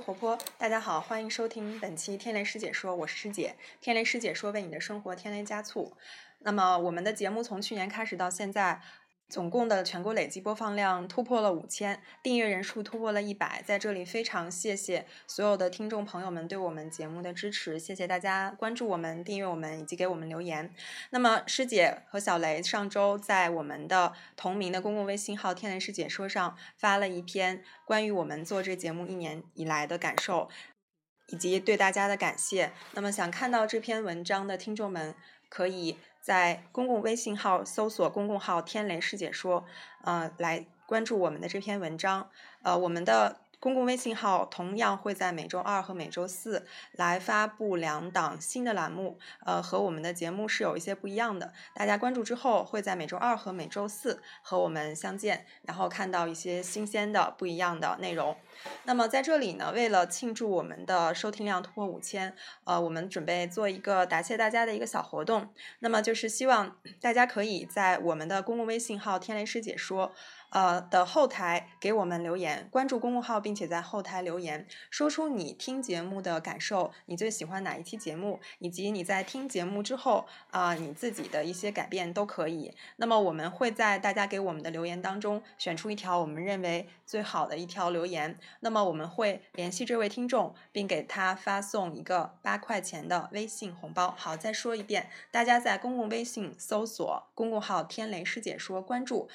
[0.00, 0.38] 活泼。
[0.58, 3.54] 大家好，欢迎收听本期天雷师姐说，我是师姐。
[3.80, 5.92] 天雷师姐说，为你的生活添雷加醋。
[6.40, 8.80] 那么，我们的节目从去年开始到现在。
[9.28, 13.60] 总共的全国累计播放量突破了五千，订阅人数突破了一百。
[13.66, 20.72] 在这里非常谢谢所有的听众朋友们对我们节目的支持，谢谢大家关注我们、订阅我们以及给我们留言。
[21.10, 30.48] 那么师姐和小雷上周在我们的同名的公共微信号“天雷师姐说”上发了一篇关于我们做这节目一年以来的感受，
[31.26, 32.72] 以及对大家的感谢。
[32.92, 35.16] 那么想看到这篇文章的听众们
[35.48, 35.96] 可以。
[36.26, 39.64] 在公共微信号搜索公共号“天雷师姐说”，
[40.02, 42.28] 呃，来关注我们的这篇文章。
[42.62, 43.45] 呃，我们的。
[43.58, 51.52] 公共微信号同样会在每周二和每周四来发布两档新的栏目，呃，和我们的节目是有一些不一样的。
[51.74, 58.36] 大家关注之后，会在每周二和每周四和我们相见，然后看到一些新鲜的、不一样的内容。
[58.84, 62.34] 那么在这里呢，为了庆祝我们的收听量突破五千，
[62.64, 65.48] 呃，我们准备做一个答谢大家的一个小活动。
[65.80, 70.12] 那么就是希望大家可以在我们的公共微信号“天雷师姐说”。
[70.50, 82.74] 呃的后台给我们留言，关注公众号，并且在后台留言，说出你听节目的感受，你最喜欢哪一期节目，以及你在听节目之后啊你自己的一些改变都可以。
[82.96, 94.14] 那么我们会在大家给我们的留言当中选出一条我们认为最好的一条留言，那么我们会联系这位听众，并给他发送一个八块钱的微信红包。
[94.16, 99.28] 好，再说一遍，大家在公共微信搜索公共号“天雷师姐说”，关注。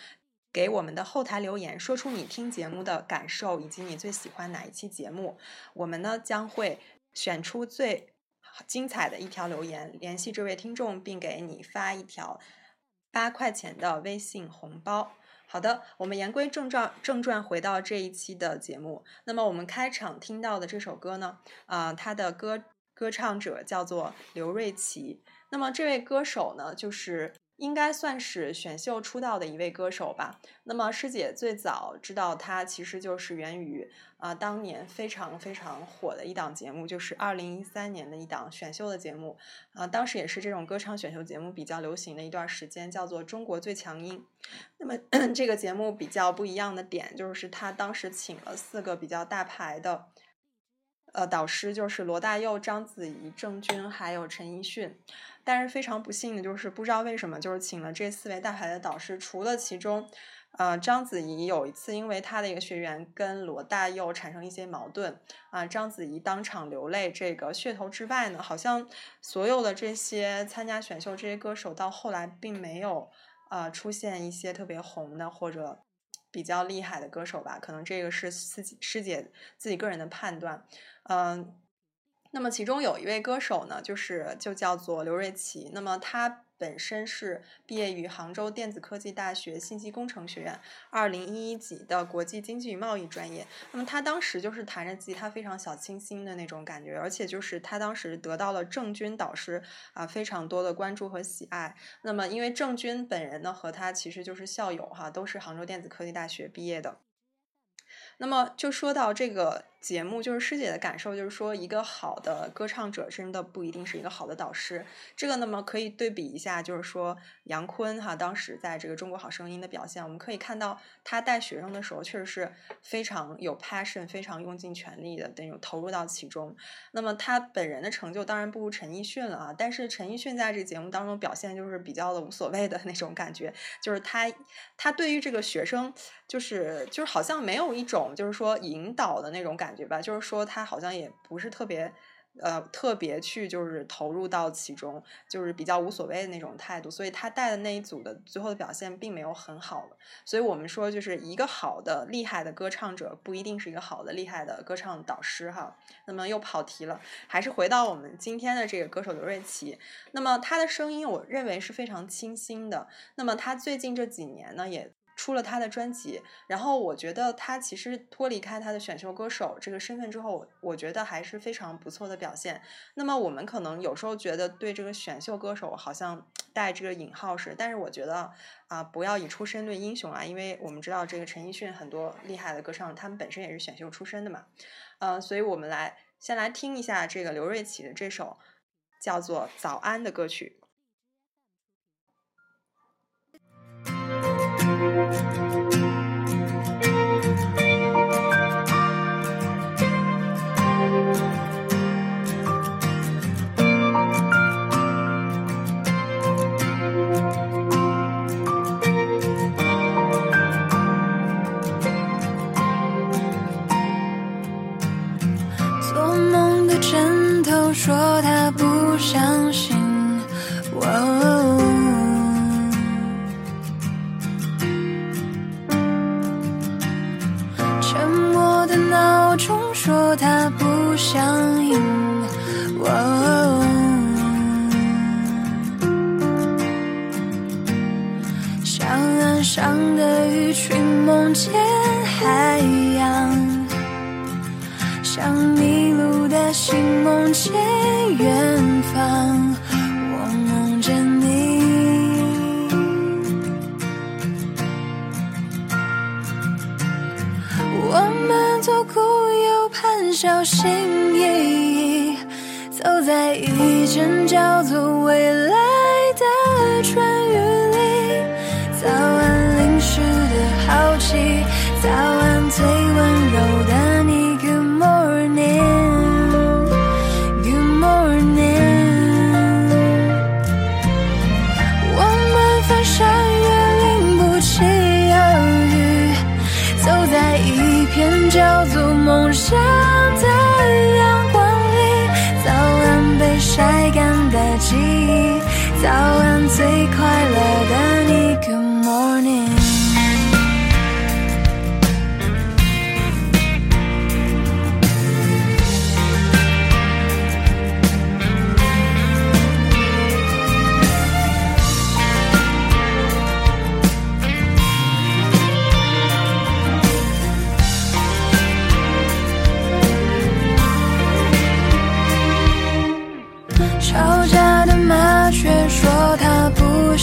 [0.53, 5.37] 给我们的后台留言，说出你听节目的感受以及你最喜欢哪一期节目，
[5.73, 6.79] 我们呢将会
[7.13, 8.13] 选出最
[8.67, 12.39] 精彩的一条留言，联系这位听众，并给你发一条
[13.11, 15.13] 八块钱的微信红包。
[15.47, 19.05] 好的，我们言归正传，正传回到这一期的节目。
[19.23, 22.63] 那么我们开场听到的这首歌呢，啊，它的歌
[22.93, 25.23] 歌唱者叫做刘瑞琦。
[25.49, 27.33] 那么这位歌手呢，就是。
[27.61, 30.41] 应该算是选秀出道的一位歌手吧。
[30.63, 39.37] 那么师姐最早知道他，其实就是源于啊当年非常非常火的一档节目，就是二零一三年的一档选秀的节目。
[39.73, 44.25] 啊，当时也是这种歌唱选秀节目比较流行的一段时间，叫做《中国最强音》。
[44.79, 44.97] 那么
[45.35, 50.07] 这个节目比较不一样的点，就是他当时请了四个比较大牌的。
[51.13, 54.97] 呃，导师就是罗大佑、章子怡、郑钧还有陈奕迅，
[55.43, 60.09] 但是非常不幸的就是不知道为什么，就是请了这四位大牌的导师，除了其中，
[60.57, 65.19] 呃，章子怡有一次因为她的一个学员跟罗大佑产生一些矛盾，
[65.49, 68.87] 啊，章子怡当场流泪这个噱头之外呢，好像
[69.21, 73.09] 所有的这些参加选秀这些歌手到后来并没有
[73.49, 75.83] 啊出现一些特别红的或者
[76.31, 80.65] 比较厉害的歌手吧，可能这个是自己师姐自己个人的判断。
[81.03, 81.53] 嗯，
[82.33, 85.69] 那么其中有一位歌手呢，就是就叫做刘瑞琦。
[85.73, 90.57] 那么他本身是毕业于杭州电子科技大学信息工程学院
[90.91, 93.45] 二零一一级的国际经济与贸易专业。
[93.73, 99.61] 那么他当时就是弹着吉他非常小清新的那种感觉，而且就是他当时得到了郑钧导师
[99.93, 101.75] 啊非常多的关注和喜爱。
[102.03, 106.99] 那么因为郑钧本人呢和他其实就是校友哈，都是杭州电子科技大学毕业的。
[108.19, 109.65] 那么就说到这个。
[109.81, 114.85] 节目就是师姐的感受，就是说一个好的歌唱者真的不一定是一个好的导师。
[115.15, 126.55] 这个那么可以对比一下，就是说杨坤哈当时在这个中国好声音的表现，我们可以看到他带学生的时候确实是非常有 passion，非常用尽全力的那种投入到其中。
[126.91, 133.51] 那么他本人的成就当然不如陈奕迅了啊，但是陈奕迅在这个节目当中表现就是比较的无所谓的那种感觉，
[133.81, 134.31] 就是他
[134.77, 135.91] 他对于这个学生
[136.27, 139.70] 就是就是好像没有一种就是说引导的那种感。
[139.71, 141.93] 感觉吧，就是说他好像也不是特别，
[142.41, 149.87] 呃，特别去就是投入到其中，就是比较无所谓的那种态度，所以他带的那一组的最后的表现并没有很好。
[150.25, 155.77] 所以我们说，就是一个好的厉害的歌唱者，不一定是一个好的厉害的歌唱导师哈。
[156.05, 159.79] 那么又跑题了，还是回到我们今天的这个歌手刘瑞琦。
[160.11, 162.89] 那么他的声音，我认为是非常清新的。
[163.15, 164.91] 那么他最近这几年呢，也。
[165.21, 172.59] 出了他的专辑，然后我觉得他其实脱离开他的选秀歌手这个身份之后，我觉得还是非常不错的表现。
[172.95, 178.31] 那么我们可能有时候觉得对这个选秀歌手好像带这个引号是，但是我觉得
[178.67, 184.47] 啊，不要以出身论英雄啊，因为我们知道这个陈奕迅很多厉害的歌唱，他们本身也是选秀出身的嘛。
[184.97, 188.39] 呃，所以我们来先来听一下这个刘瑞琦的这首
[188.99, 190.60] 叫做《早安》的歌曲。
[246.51, 247.53] 的心梦见
[248.17, 249.55] 远方。
[250.11, 250.17] 我
[250.49, 251.23] 梦见你，
[257.89, 260.69] 我们左顾右盼，小心
[261.15, 262.17] 翼翼，
[262.69, 265.55] 走在一阵叫做未来
[266.19, 267.37] 的春雨
[267.71, 267.77] 里。
[268.83, 270.35] 早安，淋湿的
[270.67, 271.45] 好奇，
[271.81, 271.89] 早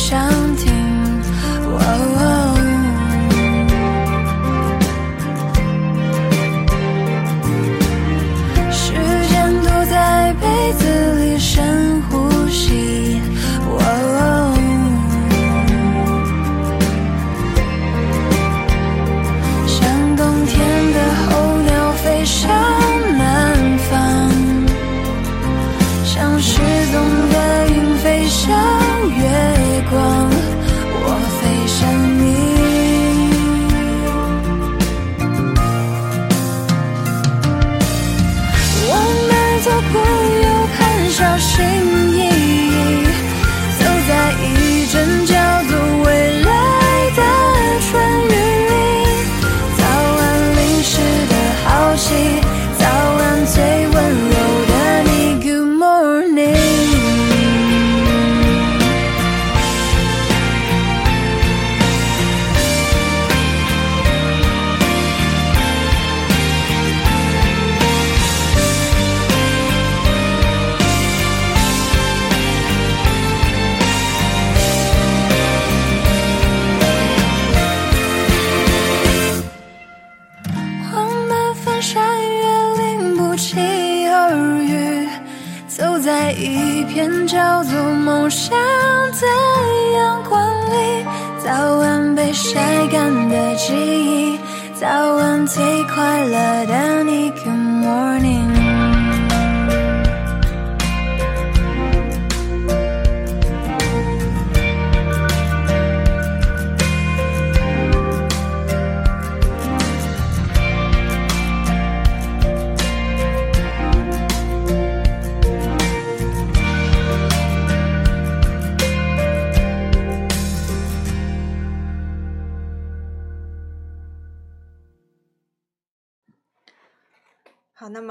[0.08, 0.72] 想听。
[8.70, 8.94] 时
[9.28, 13.20] 间躲在被子里深呼吸。
[19.66, 22.48] 像冬天的候鸟飞向
[23.18, 24.30] 南方。
[26.02, 26.67] 像失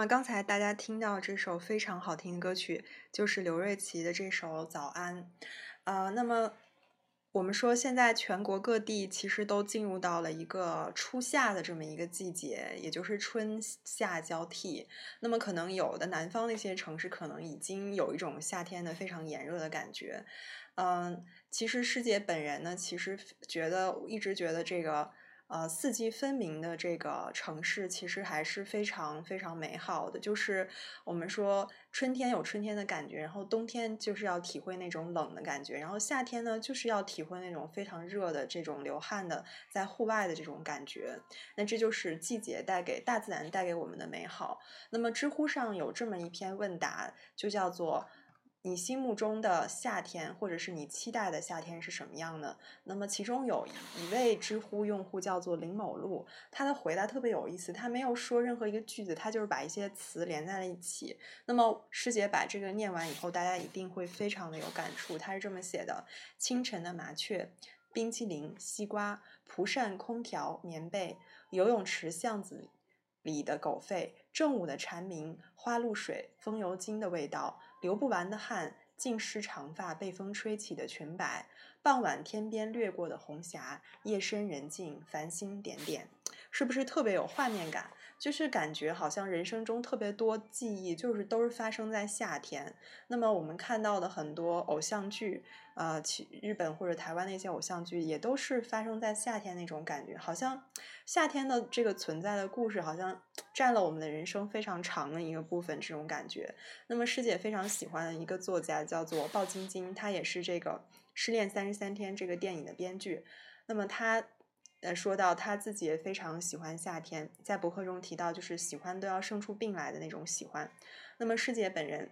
[0.07, 5.23] 刚才大家听到这首非常好听的歌曲，就是刘瑞琦的这首《早安》。
[5.83, 6.53] 呃，那么
[7.33, 14.87] 我们说，现在全国各地其实都进入到了一个初夏的这么一个季节，也就是春夏交替。
[15.19, 20.25] 那么可能有的南方的一些城市，可能已经有一种夏天的非常炎热的感觉。
[20.75, 25.11] 嗯，其实师姐本人呢，其实觉得一直觉得这个。
[25.47, 30.19] 呃，四季分明的这个城市其实还是非常非常美好的。
[30.19, 30.67] 就是
[31.05, 41.17] 我们说春天有春天的感觉，然后冬天就是要体会那种冷的感觉，然后夏天呢就是要体会那种非常热的这种流汗的在户外的这种感觉。
[41.55, 44.59] 那这就是季节带给大自然带给我们的美好。
[44.89, 48.07] 那么知乎上有这么一篇问答，就叫做。
[48.67, 52.57] 你心目中的夏天，或者是你期待的夏天是什么样的？
[52.83, 53.65] 那么其中有
[53.97, 61.17] 一位知乎用户叫做林某路，他的回答特别有意思，他没有说任何一个句子，他就是把一些词连在了一起。
[61.45, 65.17] 那么师姐把这个念完以后，大家一定会非常的有感触。
[65.17, 66.05] 他是这么写的：
[66.38, 67.50] 清晨的麻雀、
[67.93, 71.15] 冰淇淋、西瓜、蒲扇、空调、棉被、
[71.51, 72.67] 游泳池巷子。
[73.24, 81.48] 里的狗吠，正午的蝉鸣，花露水、风油精的味道，流不完的汗，浸湿长发被风吹起的裙摆，
[81.81, 86.07] 傍晚天边掠过的红霞，夜深人静，繁星点点，
[86.51, 87.89] 是不是特别有画面感？
[88.19, 92.73] 就是感觉好像人生中特别多记忆，就是都是发生在夏天。
[93.09, 95.43] 那么我们看到的很多偶像剧，
[95.75, 100.63] 呃，其日本或者台湾那些偶像剧，也都是发生在夏天那种感觉，好像
[101.05, 103.21] 夏天的这个存在的故事，好像
[103.53, 106.55] 占了我们的人生非常长的一个部分，这种感觉。
[106.87, 110.71] 那么师姐非常喜欢的一个作家叫做鲍晶晶，她也是这个
[111.13, 113.23] 《失恋三十三天》这个电影的编剧。
[113.67, 114.23] 那么她。
[114.81, 120.69] 呃，说到他自己也非常喜欢夏天，在博客中提到，就是喜欢都要生出病来的那种喜欢。
[121.17, 122.12] 那么师姐本人，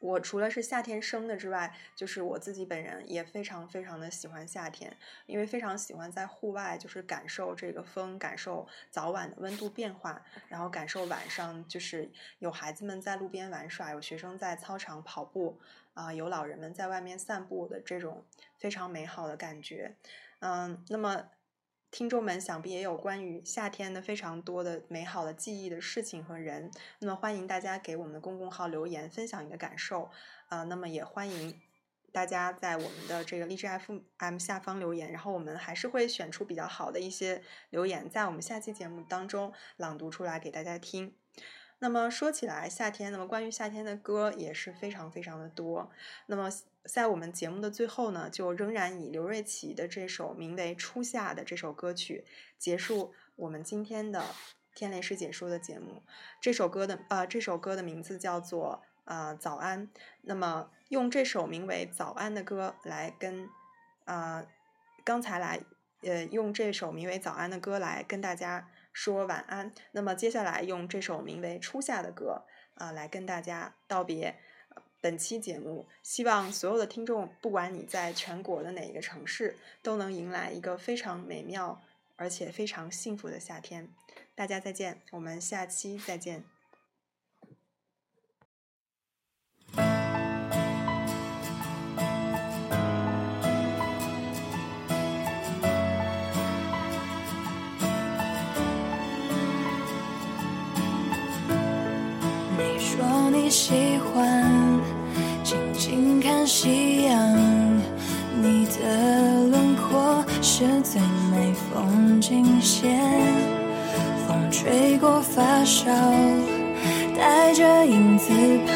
[0.00, 15.58] 我除了是夏天生的之外，就是我自己本人也非常非常的喜欢夏天，因为非常喜欢在户外，就是感受这个风，感受早晚的温度变化，然后感受晚上就是有孩子们在路边玩耍，有学生在操场跑步，
[15.94, 18.26] 啊，有老人们在外面散步的这种
[18.58, 19.96] 非常美好的感觉。
[20.40, 21.30] 嗯，那么。
[21.90, 30.10] 听众们想必也有关于夏天的非常多的美好的记忆的事情和人，那么欢迎大家给我们的公众号留言分享你的感受，
[30.48, 31.58] 啊，那么也欢迎
[32.12, 41.14] 大家在我们的这个荔枝 FM 下方留言，然后我们还是会选出比较好的一些留言，在我们下期节目当中朗读出来给大家听。
[41.78, 45.90] 那么说起来夏天，那么关于夏天的歌也是非常非常的多，
[46.26, 46.50] 那么。
[46.84, 52.24] 在我们节目的最后呢，就仍然以刘瑞琦的这首名为《初夏》的这首歌曲
[52.56, 54.24] 结束我们今天的
[54.74, 56.02] 天雷师解说的节目。
[56.40, 59.90] 这首歌的呃，这首歌的名字叫做呃早安。
[60.22, 63.50] 那么用这首名为《早安》的歌来跟
[64.06, 64.46] 啊
[65.04, 65.60] 刚才来
[66.00, 68.66] 呃用这首名为《早安》的歌来跟大家
[68.98, 69.72] 说晚安。
[69.92, 72.42] 那么接下来用这首名为《初夏》的歌
[72.74, 74.34] 啊来跟大家道别。
[75.00, 81.80] 本期节目，希望所有的听众，不管你在全国的哪一个城市，都能迎来一个非常美妙
[82.16, 83.88] 而且非常幸福的夏天。
[84.34, 86.57] 大家再见，我们下期再见。
[106.48, 107.36] 夕阳，
[108.40, 110.98] 你的轮廓是最
[111.30, 112.98] 美风景线。
[114.26, 115.90] 风吹过发梢，
[117.14, 118.32] 带着影子
[118.66, 118.72] 跑，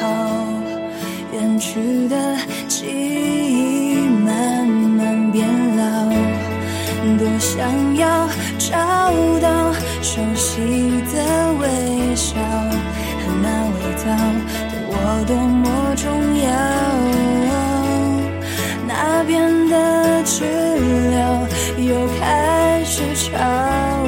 [1.33, 2.37] 远去的
[2.69, 6.13] 记忆慢慢变老。
[7.19, 8.77] 多想要找
[9.41, 10.61] 到熟悉
[11.11, 14.11] 的微笑和那味道。
[22.73, 24.02] 开始吵。